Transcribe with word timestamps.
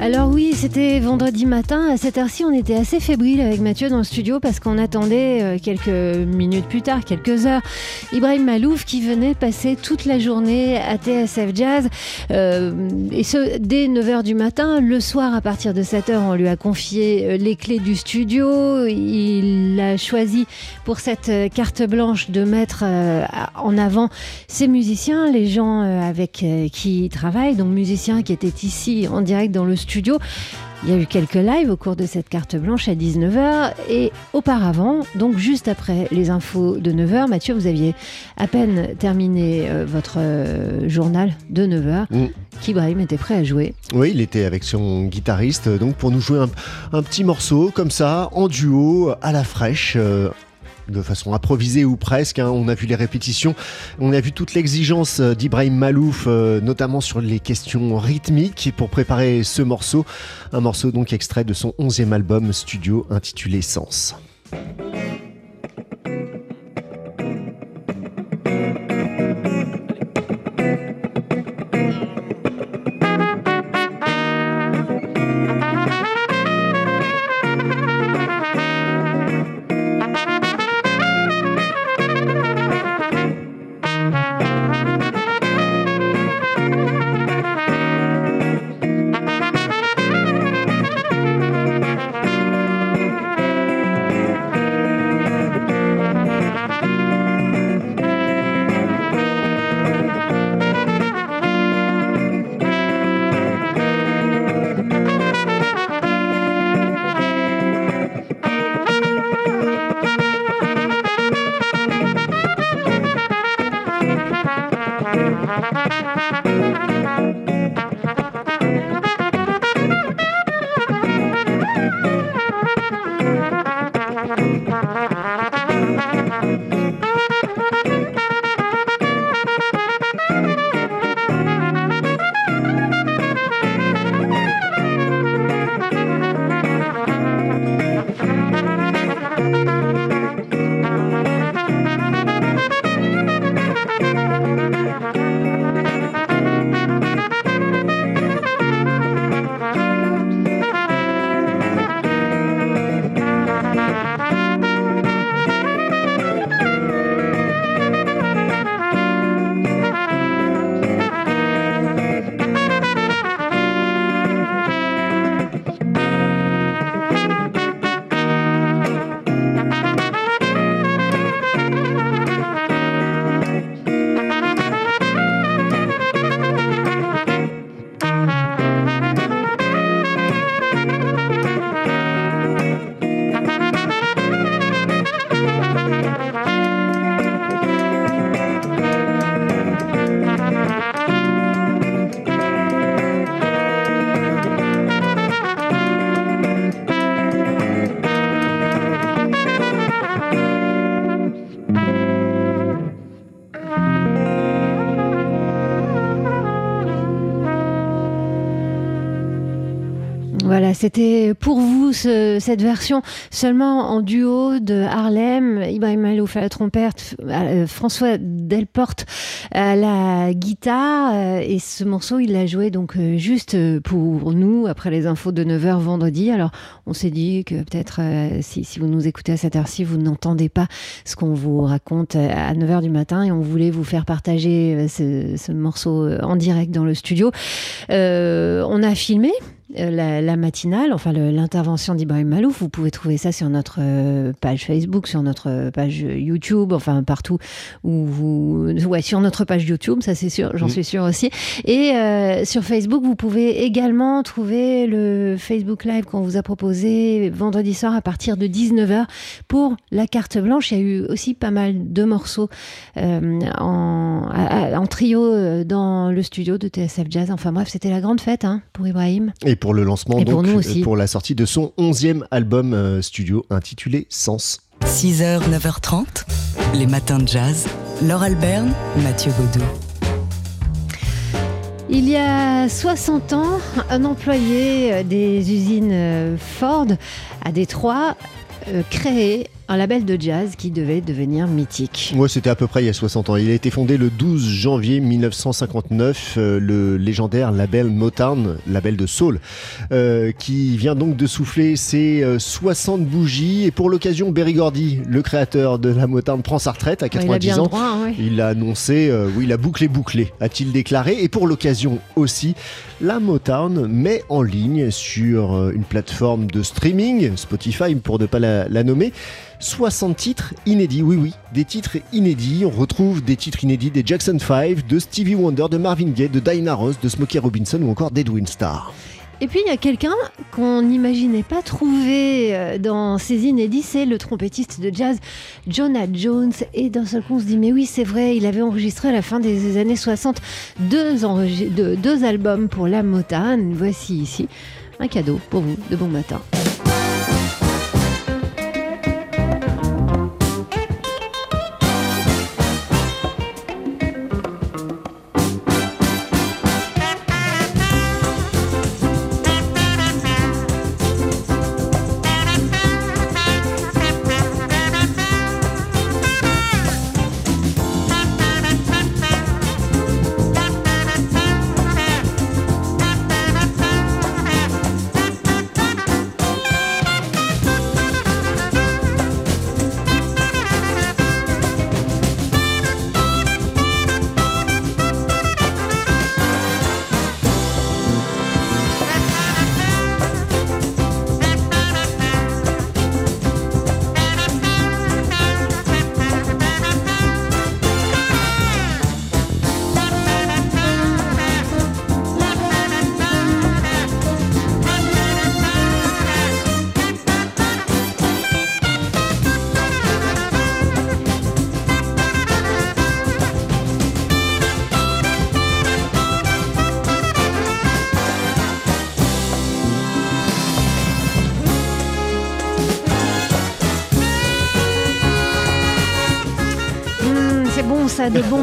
Alors 0.00 0.28
oui, 0.28 0.52
c'était 0.54 0.98
vendredi 0.98 1.46
matin. 1.46 1.88
À 1.90 1.96
cette 1.96 2.18
heure-ci, 2.18 2.44
on 2.44 2.52
était 2.52 2.74
assez 2.74 3.00
fébrile 3.00 3.40
avec 3.40 3.60
Mathieu 3.60 3.88
dans 3.88 3.98
le 3.98 4.04
studio 4.04 4.38
parce 4.40 4.60
qu'on 4.60 4.76
attendait 4.76 5.40
euh, 5.42 5.58
quelques 5.62 5.88
minutes 5.88 6.66
plus 6.66 6.82
tard, 6.82 7.04
quelques 7.04 7.46
heures, 7.46 7.62
Ibrahim 8.12 8.44
Malouf 8.44 8.84
qui 8.84 9.00
venait 9.00 9.34
passer 9.34 9.76
toute 9.80 10.04
la 10.04 10.18
journée 10.18 10.76
à 10.76 10.96
TSF 10.96 11.54
Jazz. 11.54 11.88
Euh, 12.32 12.88
et 13.12 13.22
ce, 13.22 13.58
dès 13.58 13.86
9h 13.86 14.24
du 14.24 14.34
matin, 14.34 14.80
le 14.80 15.00
soir 15.00 15.32
à 15.32 15.40
partir 15.40 15.72
de 15.72 15.82
7h, 15.82 16.18
on 16.18 16.34
lui 16.34 16.48
a 16.48 16.56
confié 16.56 17.24
euh, 17.24 17.36
les 17.36 17.56
clés 17.56 17.78
du 17.78 17.94
studio. 17.94 18.86
Il 18.86 19.80
a 19.80 19.96
choisi 19.96 20.46
pour 20.84 20.98
cette 20.98 21.30
carte 21.54 21.82
blanche 21.82 22.30
de 22.30 22.44
mettre 22.44 22.84
en 23.54 23.78
avant 23.78 24.10
ses 24.48 24.68
musiciens, 24.68 25.30
les 25.30 25.46
gens 25.46 25.80
avec 25.80 26.44
qui 26.72 27.04
il 27.04 27.08
travaille, 27.08 27.54
donc 27.54 27.68
musiciens 27.68 28.22
qui 28.22 28.32
étaient 28.32 28.48
ici 28.62 29.08
en 29.10 29.20
direct 29.22 29.54
dans 29.54 29.64
le 29.64 29.76
studio. 29.76 29.83
Il 30.86 30.90
y 30.90 30.92
a 30.92 30.98
eu 30.98 31.06
quelques 31.06 31.34
lives 31.34 31.70
au 31.70 31.78
cours 31.78 31.96
de 31.96 32.04
cette 32.04 32.28
carte 32.28 32.56
blanche 32.56 32.88
à 32.88 32.94
19h 32.94 33.72
et 33.88 34.12
auparavant, 34.34 35.00
donc 35.14 35.38
juste 35.38 35.66
après 35.66 36.08
les 36.10 36.28
infos 36.28 36.76
de 36.76 36.92
9h, 36.92 37.26
Mathieu, 37.26 37.54
vous 37.54 37.66
aviez 37.66 37.94
à 38.36 38.46
peine 38.46 38.94
terminé 38.98 39.66
euh, 39.70 39.86
votre 39.86 40.16
euh, 40.18 40.86
journal 40.88 41.32
de 41.48 41.66
9h. 41.66 42.06
Mm. 42.10 42.26
Kibrahim 42.60 43.00
était 43.00 43.16
prêt 43.16 43.36
à 43.36 43.44
jouer. 43.44 43.74
Oui, 43.94 44.10
il 44.12 44.20
était 44.20 44.44
avec 44.44 44.62
son 44.62 45.04
guitariste 45.04 45.70
donc 45.70 45.94
pour 45.94 46.10
nous 46.10 46.20
jouer 46.20 46.40
un, 46.40 46.50
un 46.92 47.02
petit 47.02 47.24
morceau 47.24 47.70
comme 47.74 47.90
ça, 47.90 48.28
en 48.32 48.48
duo, 48.48 49.14
à 49.22 49.32
la 49.32 49.42
fraîche, 49.42 49.94
euh, 49.96 50.28
de 50.88 51.02
façon 51.02 51.34
improvisée 51.34 51.84
ou 51.84 51.96
presque. 51.96 52.38
Hein. 52.38 52.50
On 52.50 52.68
a 52.68 52.74
vu 52.74 52.86
les 52.86 52.94
répétitions, 52.94 53.54
on 53.98 54.12
a 54.12 54.20
vu 54.20 54.32
toute 54.32 54.54
l'exigence 54.54 55.20
euh, 55.20 55.34
d'Ibrahim 55.34 55.74
Malouf, 55.74 56.24
euh, 56.26 56.60
notamment 56.60 57.00
sur 57.00 57.20
les 57.20 57.40
questions 57.40 57.96
rythmiques 57.96 58.72
pour 58.76 58.90
préparer 58.90 59.42
ce 59.44 59.62
morceau. 59.62 60.04
Un 60.52 60.60
morceau 60.60 60.90
donc 60.90 61.12
extrait 61.12 61.44
de 61.44 61.52
son 61.52 61.74
11e 61.78 62.12
album 62.12 62.52
studio 62.52 63.06
intitulé 63.10 63.62
Sens. 63.62 64.14
C'était 210.84 211.32
pour 211.32 211.60
vous 211.60 211.94
cette 211.94 212.60
version 212.60 213.00
seulement 213.30 213.88
en 213.88 214.02
duo 214.02 214.58
de 214.58 214.82
Harlem, 214.82 215.62
Ibrahim 215.66 216.02
Malouf 216.02 216.36
à 216.36 216.42
la 216.42 216.50
trompette, 216.50 217.16
euh, 217.26 217.66
François 217.66 218.18
Delporte 218.18 219.06
à 219.50 219.76
la 219.76 220.34
guitare. 220.34 221.12
Euh, 221.14 221.38
et 221.38 221.58
ce 221.58 221.84
morceau, 221.84 222.18
il 222.18 222.32
l'a 222.32 222.44
joué 222.44 222.70
donc 222.70 222.98
euh, 222.98 223.16
juste 223.16 223.56
pour 223.80 224.34
nous 224.34 224.66
après 224.66 224.90
les 224.90 225.06
infos 225.06 225.32
de 225.32 225.42
9h 225.42 225.78
vendredi. 225.78 226.30
Alors 226.30 226.50
on 226.84 226.92
s'est 226.92 227.10
dit 227.10 227.44
que 227.44 227.62
peut-être 227.62 228.02
si, 228.42 228.66
vous 228.78 228.86
nous 228.86 229.08
écoutez 229.08 229.32
à 229.32 229.38
cette 229.38 229.56
heure-ci, 229.56 229.84
vous 229.84 229.96
n'entendez 229.96 230.50
pas 230.50 230.66
ce 231.06 231.16
qu'on 231.16 231.32
vous 231.32 231.62
raconte 231.62 232.14
à 232.14 232.52
9h 232.52 232.82
du 232.82 232.90
matin 232.90 233.22
et 233.22 233.32
on 233.32 233.40
voulait 233.40 233.70
vous 233.70 233.84
faire 233.84 234.04
partager 234.04 234.86
ce 234.88 235.52
morceau 235.52 236.10
en 236.20 236.36
direct 236.36 236.72
dans 236.72 236.84
le 236.84 236.92
studio. 236.92 237.30
on 237.88 238.82
a 238.82 238.94
filmé 238.94 239.32
euh, 239.78 240.20
la, 240.20 240.36
matinale, 240.36 240.92
enfin 240.92 241.12
l'intervention 241.12 241.94
d'Ibrahim 241.94 242.28
Malouf. 242.28 242.60
Vous 242.60 242.68
pouvez 242.68 242.90
trouver 242.90 243.16
ça 243.16 243.32
sur 243.32 243.48
notre 243.48 243.78
euh, 243.80 244.32
page 244.40 244.66
Facebook, 244.66 245.06
sur 245.06 245.22
notre 245.22 245.70
page 245.70 245.98
YouTube, 246.00 246.72
enfin 246.72 247.02
partout 247.02 247.38
où 247.82 248.04
vous. 248.04 248.68
Ouais, 248.86 249.02
sur 249.02 249.20
notre 249.20 249.44
page 249.44 249.64
YouTube, 249.64 250.02
ça 250.02 250.14
c'est 250.14 250.28
sûr, 250.28 250.56
j'en 250.56 250.68
suis 250.68 250.84
sûr 250.84 251.02
aussi. 251.04 251.30
Et 251.64 251.92
euh, 251.92 252.44
sur 252.44 252.62
Facebook, 252.62 253.02
vous 253.04 253.14
pouvez 253.16 253.64
également 253.64 254.22
trouver 254.22 254.86
le 254.86 255.36
Facebook 255.38 255.84
Live 255.84 256.04
qu'on 256.04 256.20
vous 256.20 256.36
a 256.36 256.42
proposé 256.42 257.30
vendredi 257.30 257.74
soir 257.74 257.94
à 257.94 258.02
partir 258.02 258.36
de 258.36 258.46
19h 258.46 259.06
pour 259.48 259.76
la 259.90 260.06
carte 260.06 260.38
blanche. 260.38 260.72
Il 260.72 260.78
y 260.78 260.80
a 260.80 260.84
eu 260.84 261.06
aussi 261.06 261.34
pas 261.34 261.50
mal 261.50 261.92
de 261.92 262.04
morceaux 262.04 262.48
en, 262.96 264.28
en, 264.30 264.86
trio 264.86 265.64
dans 265.64 266.10
le 266.10 266.22
studio 266.22 266.58
de 266.58 266.68
TSF 266.68 267.06
Jazz. 267.08 267.30
Enfin 267.30 267.52
bref, 267.52 267.68
c'était 267.68 267.90
la 267.90 268.00
grande 268.00 268.20
fête 268.20 268.44
hein, 268.44 268.62
pour 268.72 268.86
Ibrahim 268.86 269.32
pour 269.64 269.72
le 269.72 269.82
lancement, 269.82 270.20
donc, 270.20 270.46
pour, 270.46 270.82
pour 270.82 270.94
la 270.94 271.06
sortie 271.06 271.34
de 271.34 271.46
son 271.46 271.72
11e 271.78 272.24
album 272.30 272.74
euh, 272.74 273.00
studio 273.00 273.46
intitulé 273.48 274.06
Sens. 274.10 274.60
6h, 274.84 275.40
9h30, 275.48 276.04
les 276.74 276.86
matins 276.86 277.18
de 277.18 277.26
jazz. 277.26 277.66
Laure 278.02 278.24
Alberne, 278.24 278.74
Mathieu 279.02 279.32
Baudou. 279.38 279.64
Il 281.88 282.06
y 282.10 282.16
a 282.16 282.68
60 282.68 283.32
ans, 283.32 283.58
un 283.88 284.04
employé 284.04 284.92
euh, 284.92 285.02
des 285.02 285.38
usines 285.50 285.92
euh, 285.92 286.36
Ford 286.36 286.88
à 287.42 287.50
Détroit 287.50 288.16
créait 288.90 289.48
un 289.68 289.76
label 289.78 290.04
de 290.04 290.20
jazz 290.20 290.56
qui 290.56 290.70
devait 290.70 291.00
devenir 291.00 291.46
mythique. 291.46 292.12
Ouais, 292.16 292.28
c'était 292.28 292.50
à 292.50 292.54
peu 292.54 292.66
près 292.66 292.82
il 292.82 292.86
y 292.86 292.90
a 292.90 292.92
60 292.92 293.30
ans. 293.30 293.36
Il 293.36 293.50
a 293.50 293.54
été 293.54 293.70
fondé 293.70 293.96
le 293.96 294.10
12 294.10 294.46
janvier 294.46 295.00
1959, 295.00 296.34
euh, 296.36 296.60
le 296.60 296.98
légendaire 296.98 297.50
label 297.50 297.88
Motown, 297.88 298.58
label 298.66 298.96
de 298.96 299.06
soul, 299.06 299.40
euh, 299.90 300.32
qui 300.38 300.76
vient 300.76 300.94
donc 300.94 301.16
de 301.16 301.26
souffler 301.26 301.76
ses 301.76 302.24
60 302.38 303.00
euh, 303.00 303.04
bougies. 303.04 303.64
Et 303.64 303.70
pour 303.70 303.88
l'occasion, 303.88 304.30
Berry 304.30 304.52
Gordy, 304.52 305.00
le 305.06 305.22
créateur 305.22 305.78
de 305.78 305.88
la 305.88 306.06
Motown, 306.06 306.42
prend 306.42 306.58
sa 306.58 306.72
retraite 306.72 307.02
à 307.02 307.08
90 307.08 307.58
ans. 307.58 307.70
Hein, 307.72 308.12
il 308.18 308.40
a 308.42 308.48
annoncé, 308.48 309.10
oui, 309.36 309.44
il 309.44 309.52
a 309.52 309.56
bouclé 309.56 309.88
bouclé, 309.88 310.32
a-t-il 310.40 310.72
déclaré. 310.72 311.22
Et 311.22 311.28
pour 311.28 311.46
l'occasion 311.46 311.98
aussi, 312.16 312.54
la 313.00 313.18
Motown 313.18 313.86
met 313.86 314.22
en 314.28 314.42
ligne 314.42 314.90
sur 314.90 315.70
une 315.70 315.84
plateforme 315.84 316.46
de 316.50 316.62
streaming, 316.62 317.36
Spotify 317.36 317.94
pour 317.94 318.18
ne 318.18 318.26
pas 318.26 318.38
la 318.38 318.84
nommer, 318.84 319.12
60 319.64 320.14
titres 320.14 320.54
inédits, 320.66 321.00
oui 321.00 321.16
oui, 321.16 321.32
des 321.54 321.64
titres 321.64 321.96
inédits. 322.12 322.64
On 322.66 322.70
retrouve 322.70 323.24
des 323.24 323.34
titres 323.34 323.64
inédits 323.64 323.90
des 323.90 324.02
Jackson 324.04 324.36
5, 324.38 324.86
de 324.86 324.98
Stevie 324.98 325.34
Wonder, 325.34 325.64
de 325.70 325.78
Marvin 325.78 326.10
Gaye, 326.10 326.28
de 326.28 326.38
Diana 326.38 326.74
Ross, 326.74 327.00
de 327.02 327.08
Smokey 327.08 327.38
Robinson 327.38 327.80
ou 327.80 327.90
encore 327.90 328.10
d'Edwin 328.10 328.46
Starr. 328.46 328.92
Et 329.40 329.46
puis 329.46 329.60
il 329.64 329.68
y 329.68 329.72
a 329.72 329.78
quelqu'un 329.78 330.12
qu'on 330.52 330.82
n'imaginait 330.82 331.42
pas 331.42 331.62
trouver 331.62 332.54
euh, 332.54 332.76
dans 332.76 333.16
ces 333.16 333.46
inédits, 333.46 333.80
c'est 333.80 334.04
le 334.04 334.18
trompettiste 334.18 334.82
de 334.82 334.94
jazz 334.94 335.18
Jonah 335.66 336.06
Jones. 336.12 336.52
Et 336.74 336.90
d'un 336.90 337.06
seul 337.06 337.22
coup 337.22 337.36
on 337.36 337.40
se 337.40 337.44
dit 337.44 337.56
mais 337.56 337.72
oui 337.72 337.86
c'est 337.86 338.04
vrai, 338.04 338.36
il 338.36 338.44
avait 338.44 338.62
enregistré 338.62 339.08
à 339.08 339.12
la 339.12 339.22
fin 339.22 339.40
des 339.40 339.78
années 339.78 339.96
60 339.96 340.42
deux, 340.78 341.16
deux 341.96 342.24
albums 342.24 342.68
pour 342.68 342.86
la 342.86 343.02
Motown. 343.02 343.72
Voici 343.72 344.18
ici 344.18 344.46
un 345.00 345.08
cadeau 345.08 345.40
pour 345.48 345.62
vous 345.62 345.76
de 345.90 345.96
bon 345.96 346.08
matin. 346.08 346.40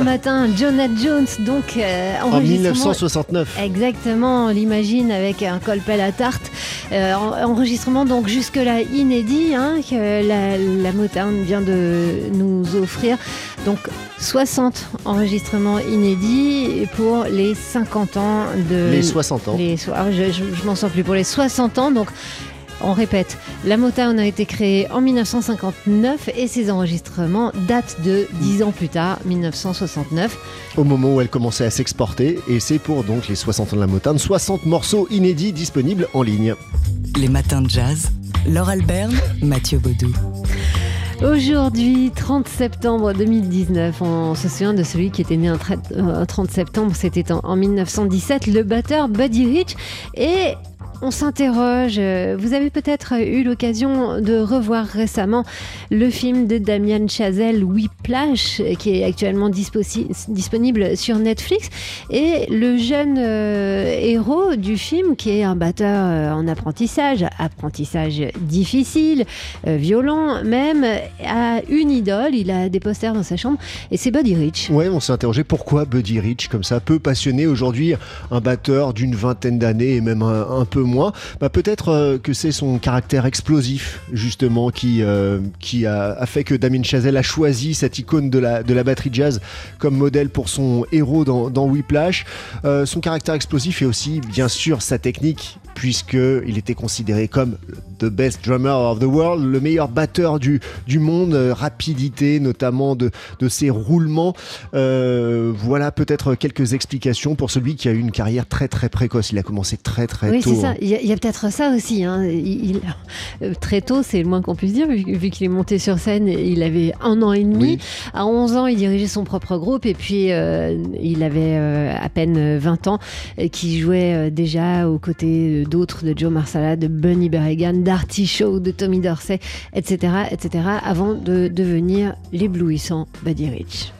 Bon 0.03 0.09
matin. 0.09 0.47
Jonah 0.55 0.87
Jones, 0.95 1.27
donc 1.45 1.77
euh, 1.77 2.13
en 2.23 2.39
1969. 2.39 3.57
Exactement, 3.61 4.45
on 4.45 4.49
l'imagine 4.49 5.11
avec 5.11 5.43
un 5.43 5.59
colpel 5.59 6.01
à 6.01 6.11
tarte. 6.11 6.51
Euh, 6.91 7.13
enregistrement 7.13 8.05
donc 8.05 8.27
jusque-là 8.27 8.81
inédit 8.81 9.53
hein, 9.55 9.75
que 9.87 10.27
la, 10.27 10.57
la 10.57 10.91
Motown 10.91 11.43
vient 11.43 11.61
de 11.61 12.31
nous 12.33 12.75
offrir. 12.75 13.17
Donc 13.65 13.77
60 14.17 14.87
enregistrements 15.05 15.79
inédits 15.79 16.87
pour 16.95 17.25
les 17.25 17.53
50 17.53 18.17
ans 18.17 18.45
de... 18.69 18.89
Les 18.91 19.03
60 19.03 19.47
ans. 19.49 19.55
Les, 19.57 19.77
je, 19.77 20.31
je, 20.31 20.31
je 20.55 20.65
m'en 20.65 20.75
sors 20.75 20.89
plus. 20.89 21.03
Pour 21.03 21.13
les 21.15 21.23
60 21.23 21.77
ans, 21.77 21.91
donc 21.91 22.07
on 22.83 22.93
répète, 22.93 23.37
la 23.65 23.77
Motown 23.77 24.19
a 24.19 24.25
été 24.25 24.45
créée 24.45 24.89
en 24.91 25.01
1959 25.01 26.29
et 26.35 26.47
ses 26.47 26.71
enregistrements 26.71 27.51
datent 27.67 27.97
de 28.03 28.27
10 28.41 28.63
ans 28.63 28.71
plus 28.71 28.89
tard, 28.89 29.19
1969. 29.25 30.37
Au 30.77 30.83
moment 30.83 31.15
où 31.15 31.21
elle 31.21 31.29
commençait 31.29 31.65
à 31.65 31.69
s'exporter, 31.69 32.39
et 32.47 32.59
c'est 32.59 32.79
pour 32.79 33.03
donc 33.03 33.27
les 33.27 33.35
60 33.35 33.73
ans 33.73 33.75
de 33.75 33.81
la 33.81 33.87
Motown, 33.87 34.17
60 34.17 34.65
morceaux 34.65 35.07
inédits 35.09 35.53
disponibles 35.53 36.07
en 36.13 36.23
ligne. 36.23 36.55
Les 37.17 37.27
matins 37.27 37.61
de 37.61 37.69
jazz, 37.69 38.11
Laure 38.47 38.69
Alberne, 38.69 39.15
Mathieu 39.41 39.79
Baudou. 39.79 40.13
Aujourd'hui, 41.21 42.11
30 42.15 42.47
septembre 42.47 43.13
2019, 43.13 44.01
on 44.01 44.33
se 44.33 44.49
souvient 44.49 44.73
de 44.73 44.81
celui 44.81 45.11
qui 45.11 45.21
était 45.21 45.37
né 45.37 45.49
un 45.49 45.57
30 45.57 45.91
euh, 45.91 46.25
septembre, 46.49 46.93
c'était 46.95 47.31
en 47.31 47.55
1917, 47.55 48.47
le 48.47 48.63
batteur 48.63 49.07
Buddy 49.07 49.45
Rich. 49.45 49.75
Et 50.15 50.55
on 51.01 51.11
s'interroge. 51.11 51.95
Euh, 51.97 52.35
vous 52.39 52.53
avez 52.53 52.69
peut-être 52.69 53.13
eu 53.19 53.43
l'occasion 53.43 54.21
de 54.21 54.39
revoir 54.39 54.85
récemment 54.85 55.43
le 55.89 56.09
film 56.09 56.47
de 56.47 56.57
Damien 56.57 57.07
Chazelle, 57.07 57.63
Whiplash, 57.63 58.61
qui 58.77 58.97
est 58.97 59.03
actuellement 59.03 59.49
disponible 59.49 60.95
sur 60.95 61.17
Netflix. 61.17 61.69
Et 62.09 62.45
le 62.49 62.77
jeune 62.77 63.17
euh, 63.17 63.95
héros 63.99 64.55
du 64.55 64.77
film, 64.77 65.15
qui 65.15 65.31
est 65.31 65.43
un 65.43 65.55
batteur 65.55 66.05
euh, 66.05 66.33
en 66.33 66.47
apprentissage, 66.47 67.25
apprentissage 67.39 68.23
difficile, 68.39 69.25
violent 69.65 70.43
même, 70.43 70.85
a 71.25 71.61
une 71.69 71.91
idole. 71.91 72.35
Il 72.35 72.51
a 72.51 72.69
des 72.69 72.79
posters 72.79 73.13
dans 73.13 73.23
sa 73.23 73.37
chambre 73.37 73.57
et 73.89 73.97
c'est 73.97 74.11
Buddy 74.11 74.35
Rich. 74.35 74.69
Ouais, 74.69 74.89
on 74.89 74.99
s'est 74.99 75.13
interrogé 75.13 75.43
pourquoi 75.43 75.85
Buddy 75.85 76.19
Rich, 76.19 76.47
comme 76.49 76.63
ça, 76.63 76.79
peu 76.79 76.99
passionné 76.99 77.47
aujourd'hui, 77.47 77.95
un 78.29 78.39
batteur 78.39 78.93
d'une 78.93 79.15
vingtaine 79.15 79.57
d'années 79.57 79.95
et 79.95 80.01
même 80.01 80.21
un, 80.21 80.59
un 80.59 80.65
peu 80.65 80.81
moins. 80.81 80.90
Bah, 81.39 81.49
peut-être 81.49 81.89
euh, 81.89 82.17
que 82.17 82.33
c'est 82.33 82.51
son 82.51 82.77
caractère 82.77 83.25
explosif, 83.25 84.01
justement, 84.11 84.69
qui, 84.69 85.01
euh, 85.01 85.39
qui 85.59 85.85
a, 85.85 86.25
fait 86.25 86.43
que 86.43 86.55
Damien 86.55 86.83
Chazelle 86.83 87.17
a 87.17 87.21
choisi 87.21 87.73
cette 87.73 87.99
icône 87.99 88.29
de 88.29 88.39
la, 88.39 88.63
de 88.63 88.73
la 88.73 88.83
batterie 88.83 89.09
jazz 89.11 89.41
comme 89.79 89.95
modèle 89.95 90.29
pour 90.29 90.49
son 90.49 90.85
héros 90.91 91.25
dans, 91.25 91.49
dans 91.49 91.65
Whiplash. 91.65 92.25
Euh, 92.65 92.85
son 92.85 92.99
caractère 92.99 93.35
explosif 93.35 93.81
et 93.81 93.85
aussi, 93.85 94.21
bien 94.21 94.47
sûr, 94.47 94.81
sa 94.81 94.97
technique 94.97 95.57
puisqu'il 95.73 96.57
était 96.57 96.73
considéré 96.73 97.27
comme 97.27 97.57
the 97.99 98.05
best 98.05 98.43
drummer 98.43 98.75
of 98.75 98.99
the 98.99 99.05
world, 99.05 99.43
le 99.43 99.59
meilleur 99.59 99.87
batteur 99.87 100.39
du, 100.39 100.59
du 100.87 100.99
monde, 100.99 101.33
euh, 101.33 101.53
rapidité 101.53 102.39
notamment 102.39 102.95
de, 102.95 103.11
de 103.39 103.49
ses 103.49 103.69
roulements. 103.69 104.35
Euh, 104.73 105.51
voilà 105.55 105.91
peut-être 105.91 106.35
quelques 106.35 106.73
explications 106.73 107.35
pour 107.35 107.51
celui 107.51 107.75
qui 107.75 107.87
a 107.89 107.91
eu 107.91 107.99
une 107.99 108.11
carrière 108.11 108.47
très 108.47 108.67
très 108.67 108.89
précoce. 108.89 109.31
Il 109.31 109.37
a 109.37 109.43
commencé 109.43 109.77
très 109.77 110.07
très 110.07 110.39
tôt. 110.41 110.49
Oui, 110.49 110.55
c'est 110.55 110.61
ça. 110.61 110.73
Il 110.81 110.89
y 110.89 111.13
a, 111.13 111.15
peut-être 111.15 111.51
ça 111.51 111.69
aussi. 111.69 112.03
Hein. 112.03 112.25
Il, 112.25 112.81
euh, 113.43 113.53
très 113.59 113.81
tôt, 113.81 114.01
c'est 114.01 114.21
le 114.21 114.27
moins 114.27 114.41
qu'on 114.41 114.55
puisse 114.55 114.73
dire, 114.73 114.87
vu, 114.87 115.29
qu'il 115.29 115.45
est 115.45 115.49
monté 115.49 115.77
sur 115.77 115.99
scène, 115.99 116.27
il 116.27 116.63
avait 116.63 116.91
un 117.01 117.21
an 117.21 117.33
et 117.33 117.43
demi. 117.43 117.77
À 118.13 118.25
11 118.25 118.55
ans, 118.57 118.65
il 118.65 118.77
dirigeait 118.77 119.07
son 119.07 119.23
propre 119.23 119.57
groupe 119.57 119.85
et 119.85 119.93
puis 119.93 120.29
il 120.29 121.23
avait 121.23 121.55
à 121.55 122.09
peine 122.09 122.57
20 122.57 122.87
ans, 122.87 122.99
qui 123.51 123.79
jouait 123.79 124.31
déjà 124.31 124.89
aux 124.89 124.97
côtés 124.97 125.65
d'autres, 125.65 126.03
de 126.03 126.17
Joe 126.17 126.31
Marsala, 126.31 126.75
de 126.75 126.87
Bunny 126.87 127.29
Berrigan, 127.29 127.73
d'Artie 127.73 128.25
Shaw, 128.25 128.59
de 128.59 128.71
Tommy 128.71 128.99
Dorsey, 128.99 129.39
etc., 129.73 130.13
etc., 130.31 130.63
avant 130.83 131.13
de 131.13 131.47
devenir 131.47 132.15
l'éblouissant 132.33 133.07
Buddy 133.23 133.49
Rich. 133.49 133.91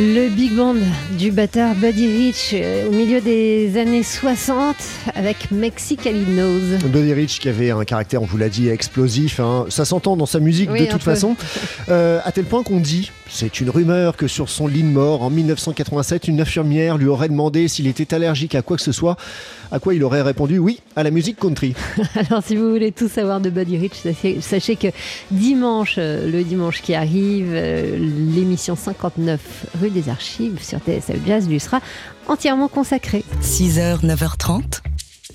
Le 0.00 0.28
big 0.30 0.54
band 0.54 0.76
du 1.18 1.30
batteur 1.30 1.74
Buddy 1.74 2.06
Rich 2.06 2.50
euh, 2.54 2.88
au 2.88 2.92
milieu 2.92 3.20
des 3.20 3.76
années 3.78 4.02
60 4.02 4.74
avec 5.14 5.50
Mexicalinos. 5.50 6.78
Buddy 6.86 7.12
Rich 7.12 7.40
qui 7.40 7.48
avait 7.50 7.70
un 7.70 7.84
caractère, 7.84 8.22
on 8.22 8.24
vous 8.24 8.38
l'a 8.38 8.48
dit, 8.48 8.68
explosif. 8.68 9.38
hein. 9.38 9.66
Ça 9.68 9.84
s'entend 9.84 10.16
dans 10.16 10.24
sa 10.26 10.40
musique 10.40 10.70
Oui, 10.72 10.80
de 10.80 10.84
toute 10.86 11.04
peu. 11.04 11.10
façon. 11.10 11.36
Euh, 11.88 12.20
à 12.24 12.30
tel 12.32 12.44
point 12.44 12.62
qu'on 12.62 12.78
dit, 12.78 13.10
c'est 13.28 13.60
une 13.60 13.68
rumeur, 13.68 14.16
que 14.16 14.28
sur 14.28 14.48
son 14.48 14.66
lit 14.66 14.82
de 14.82 14.88
mort 14.88 15.22
en 15.22 15.30
1987, 15.30 16.28
une 16.28 16.40
infirmière 16.40 16.96
lui 16.96 17.06
aurait 17.08 17.28
demandé 17.28 17.66
s'il 17.66 17.86
était 17.86 18.14
allergique 18.14 18.54
à 18.54 18.62
quoi 18.62 18.76
que 18.76 18.82
ce 18.82 18.92
soit. 18.92 19.16
À 19.72 19.78
quoi 19.78 19.94
il 19.94 20.04
aurait 20.04 20.22
répondu 20.22 20.58
oui 20.58 20.80
à 20.96 21.02
la 21.02 21.10
musique 21.10 21.38
country. 21.40 21.74
Alors 22.30 22.42
si 22.44 22.56
vous 22.56 22.70
voulez 22.70 22.92
tout 22.92 23.08
savoir 23.08 23.40
de 23.40 23.50
Buddy 23.50 23.78
Rich, 23.78 23.94
sachez, 24.40 24.76
que 24.76 24.88
dimanche, 25.30 25.96
euh, 25.98 26.30
le 26.30 26.44
dimanche 26.44 26.82
qui 26.82 26.94
arrive, 26.94 27.52
l'émission 27.52 28.76
59 28.76 29.40
rue 29.80 29.90
des 29.92 30.08
Archives 30.08 30.62
sur 30.62 30.78
TSF 30.78 31.24
Jazz 31.26 31.48
lui 31.48 31.60
sera 31.60 31.80
entièrement 32.26 32.68
consacrée. 32.68 33.24
6h, 33.42 34.04
9h30, 34.04 34.80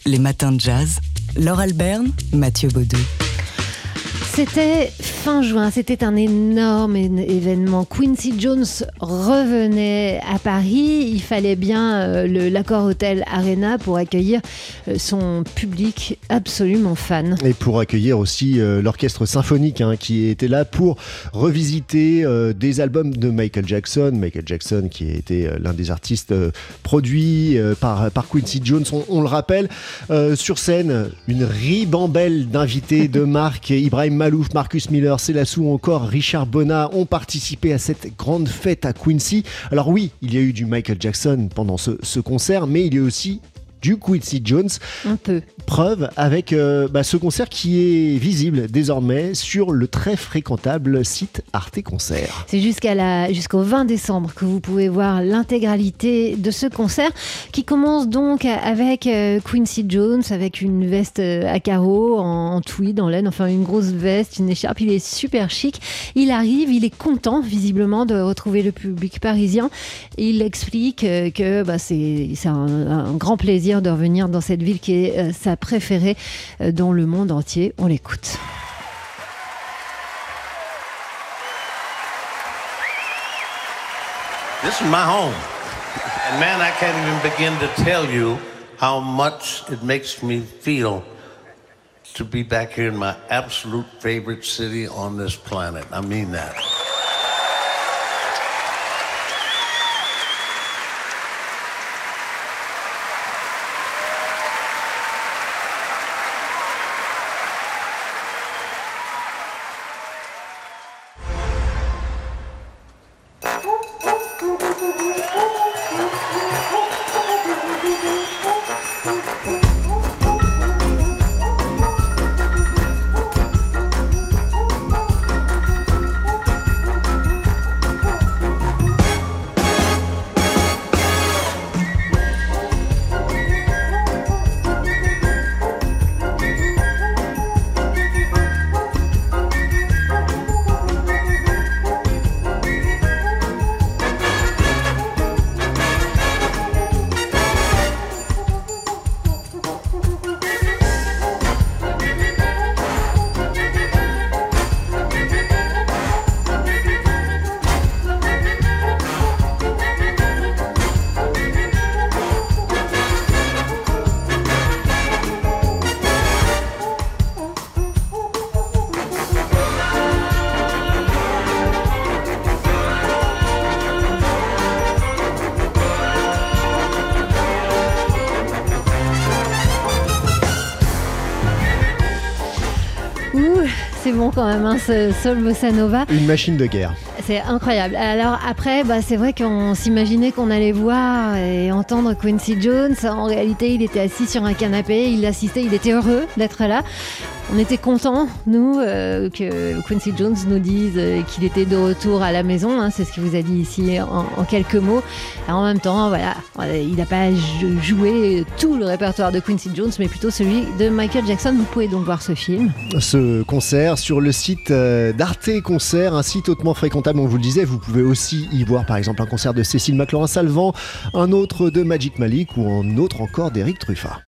les 0.06 0.20
matins 0.20 0.52
de 0.52 0.60
jazz. 0.60 1.00
Laure 1.36 1.60
Alberne, 1.60 2.12
Mathieu 2.34 2.70
Baudou. 2.70 2.98
C'était 4.38 4.92
fin 5.00 5.42
juin, 5.42 5.72
c'était 5.72 6.04
un 6.04 6.16
énorme 6.16 6.96
événement. 6.96 7.86
Quincy 7.86 8.36
Jones 8.38 8.68
revenait 9.00 10.22
à 10.32 10.38
Paris. 10.38 11.10
Il 11.12 11.24
fallait 11.24 11.56
bien 11.56 12.02
euh, 12.02 12.50
l'accord 12.52 12.86
Hotel 12.86 13.24
Arena 13.26 13.80
pour 13.80 13.98
accueillir 13.98 14.42
euh, 14.88 15.00
son 15.00 15.44
public 15.56 16.20
absolument 16.30 16.94
fan. 16.94 17.36
Et 17.44 17.56
pour 17.56 17.80
accueillir 17.80 18.20
aussi 18.20 18.60
euh, 18.60 18.80
l'orchestre 18.80 19.26
symphonique 19.26 19.82
hein, 19.82 19.96
qui 19.98 20.28
était 20.28 20.48
là 20.48 20.66
pour 20.66 20.98
revisiter 21.34 22.24
des 22.56 22.80
albums 22.80 23.16
de 23.16 23.32
Michael 23.32 23.68
Jackson. 23.68 24.12
Michael 24.14 24.44
Jackson 24.46 24.88
qui 24.92 25.10
était 25.10 25.48
euh, 25.48 25.58
l'un 25.60 25.74
des 25.74 25.90
artistes 25.90 26.36
produits 26.84 27.58
par, 27.80 28.12
par 28.12 28.30
Quincy 28.30 28.62
Jones, 28.64 28.86
on, 29.10 29.22
le 29.22 29.28
rappelle. 29.28 29.68
Sur 30.36 30.60
scène, 30.60 31.10
une 31.28 31.44
ribambelle 31.44 32.50
d'invités 32.50 33.08
de 33.08 33.22
marque. 33.22 33.72
Ibrahim 33.72 34.27
Marcus 34.54 34.90
Miller, 34.90 35.20
Célassou 35.20 35.64
ou 35.64 35.74
encore 35.74 36.04
Richard 36.04 36.46
Bonnat 36.46 36.90
ont 36.94 37.06
participé 37.06 37.74
à 37.74 37.78
cette 37.78 38.16
grande 38.18 38.48
fête 38.48 38.86
à 38.86 38.94
Quincy. 38.94 39.44
Alors 39.72 39.88
oui, 39.88 40.12
il 40.22 40.34
y 40.34 40.38
a 40.38 40.42
eu 40.42 40.54
du 40.54 40.66
Michael 40.66 40.98
Jackson 41.00 41.50
pendant 41.54 41.78
ce 41.78 42.20
concert, 42.20 42.68
mais 42.68 42.86
il 42.86 42.96
y 42.96 43.00
a 43.00 43.04
aussi 43.04 43.42
du 43.82 43.98
Quincy 43.98 44.42
Jones. 44.44 44.70
Un 45.06 45.16
peu. 45.16 45.42
Preuve 45.66 46.10
avec 46.16 46.54
euh, 46.54 46.88
bah, 46.88 47.04
ce 47.04 47.18
concert 47.18 47.50
qui 47.50 47.80
est 47.80 48.18
visible 48.18 48.68
désormais 48.68 49.34
sur 49.34 49.72
le 49.72 49.88
très 49.88 50.16
fréquentable 50.16 51.04
site 51.04 51.44
Arte 51.52 51.82
Concert. 51.82 52.46
C'est 52.48 52.62
jusqu'à 52.62 52.96
la, 52.96 53.32
jusqu'au 53.34 53.62
20 53.62 53.86
décembre 53.86 54.34
que 54.34 54.46
vous 54.46 54.62
pouvez 54.62 54.88
voir 54.88 55.22
l'intégralité 55.22 56.38
de 56.38 56.52
ce 56.52 56.68
concert 56.68 57.12
qui 57.52 57.66
commence 57.66 58.08
donc 58.08 58.46
avec 58.46 59.08
euh, 59.08 59.40
Quincy 59.42 59.86
Jones 59.90 60.24
avec 60.30 60.62
une 60.62 60.86
veste 60.86 61.20
euh, 61.20 61.54
à 61.54 61.60
carreaux 61.60 62.18
en, 62.18 62.56
en 62.56 62.62
tweed, 62.62 63.02
en 63.02 63.10
laine, 63.10 63.28
enfin 63.28 63.48
une 63.48 63.64
grosse 63.64 63.88
veste, 63.88 64.38
une 64.40 64.50
écharpe. 64.50 64.80
Il 64.80 64.92
est 64.92 65.06
super 65.06 65.50
chic. 65.50 65.82
Il 66.16 66.32
arrive, 66.32 66.72
il 66.72 66.86
est 66.86 66.96
content 66.96 67.42
visiblement 67.42 68.06
de 68.06 68.16
retrouver 68.20 68.64
le 68.64 68.72
public 68.72 69.20
parisien. 69.20 69.70
Il 70.18 70.42
explique 70.42 71.02
que 71.02 71.64
bah, 71.64 71.78
c'est 71.78 72.30
c'est 72.36 72.48
un, 72.48 72.88
un 72.90 73.14
grand 73.14 73.36
plaisir 73.36 73.77
de 73.82 73.90
revenir 73.90 74.30
dans 74.30 74.42
cette 74.42 74.64
ville 74.64 74.80
qui 74.80 75.06
est 75.06 75.18
euh, 75.18 75.32
sa 75.34 75.58
préférée 75.58 76.18
euh, 76.62 76.72
dans 76.72 76.92
le 76.92 77.06
monde 77.06 77.32
entier. 77.32 77.74
On 77.78 77.88
l'écoute. 77.88 78.38
This 84.64 84.82
is 84.82 84.88
my 84.90 85.04
home. 85.04 85.34
And 86.30 86.40
man, 86.40 86.62
I 86.62 86.72
can't 86.80 86.98
even 86.98 87.20
begin 87.22 87.58
to 87.60 87.84
tell 87.84 88.06
you 88.10 88.38
how 88.78 89.00
much 89.00 89.64
it 89.72 89.82
makes 89.82 90.22
me 90.22 90.42
feel 90.42 91.04
to 92.16 92.26
be 92.26 92.44
back 92.44 92.74
here 92.74 92.90
in 92.90 92.98
my 92.98 93.16
absolute 93.30 93.86
favorite 94.00 94.44
city 94.44 94.88
on 94.88 95.18
this 95.18 95.36
planet. 95.36 95.86
I 95.92 96.02
mean 96.02 96.32
that. 96.32 96.56
Quand 184.32 184.46
même, 184.46 184.66
hein, 184.66 184.78
ce 184.78 185.12
Sol 185.24 185.38
Bossa 185.38 185.72
Nova. 185.72 186.06
Une 186.10 186.26
machine 186.26 186.58
de 186.58 186.66
guerre. 186.66 186.94
C'est 187.24 187.42
incroyable. 187.42 187.96
Alors 187.96 188.40
après, 188.48 188.84
bah, 188.84 189.02
c'est 189.02 189.18
vrai 189.18 189.34
qu'on 189.34 189.76
s'imaginait 189.76 190.32
qu'on 190.32 190.50
allait 190.50 190.72
voir 190.72 191.36
et 191.36 191.72
entendre 191.72 192.14
Quincy 192.14 192.62
Jones. 192.62 192.96
En 193.04 193.26
réalité, 193.26 193.74
il 193.74 193.82
était 193.82 194.00
assis 194.00 194.28
sur 194.28 194.44
un 194.46 194.54
canapé, 194.54 195.12
il 195.12 195.26
assistait, 195.26 195.64
il 195.64 195.74
était 195.74 195.92
heureux 195.92 196.26
d'être 196.38 196.64
là. 196.64 196.84
On 197.54 197.58
était 197.58 197.78
contents, 197.78 198.28
nous, 198.46 198.78
euh, 198.80 199.30
que 199.30 199.80
Quincy 199.88 200.12
Jones 200.18 200.36
nous 200.50 200.60
dise 200.60 200.96
euh, 200.98 201.22
qu'il 201.24 201.46
était 201.46 201.64
de 201.66 201.78
retour 201.78 202.22
à 202.22 202.34
la 202.34 202.44
maison. 202.44 202.82
hein, 202.82 202.90
c'est 202.90 203.06
ce 203.06 203.14
qu'il 203.14 203.24
vous 203.24 203.38
a 203.38 203.42
dit 203.42 203.60
ici 203.60 203.98
en, 204.02 204.44
quelques 204.44 204.76
mots. 204.76 205.02
En 205.48 205.64
même 205.64 205.80
temps, 205.80 206.10
voilà, 206.10 206.36
euh, 206.60 206.78
il 206.78 206.96
n'a 206.98 207.06
pas 207.06 207.32
jou- 207.32 207.80
joué 207.82 208.44
tout 208.60 208.76
le 208.76 208.86
répertoire 208.86 209.32
de 209.32 209.40
Quincy 209.40 209.70
Jones, 209.74 209.92
mais 209.98 210.10
plutôt 210.10 210.30
celui 210.30 210.64
de 210.78 210.90
Michael 210.90 211.26
Jackson. 211.26 211.56
Vous 211.58 211.64
pouvez 211.64 211.88
donc 211.88 212.04
voir 212.04 212.22
ce 212.22 212.36
film. 212.36 212.70
Ce 213.00 213.44
concert 213.44 213.98
sur 213.98 214.20
le 214.20 214.34
site 214.34 214.70
d'Arte 214.72 215.62
Concert, 215.64 216.16
un 216.16 216.24
site 216.24 216.50
hautement 216.50 216.74
fréquentable, 216.74 217.20
on 217.22 217.28
vous 217.28 217.38
le 217.38 217.44
disait. 217.44 217.64
Vous 217.64 217.78
pouvez 217.80 218.02
aussi 218.04 218.50
y 218.52 218.66
voir 218.66 218.86
par 218.86 218.98
exemple 218.98 219.22
un 219.22 219.26
concert 219.26 219.54
de 219.54 219.64
Cécile 219.64 219.96
McLaurin-Salvant, 219.96 220.74
un 221.14 221.32
autre 221.32 221.70
de 221.70 221.82
Magic 221.84 222.20
Malik 222.20 222.58
ou 222.58 222.70
un 222.70 222.98
autre 222.98 223.22
encore 223.22 223.52
d'Éric 223.52 223.80
Truffat. 223.80 224.20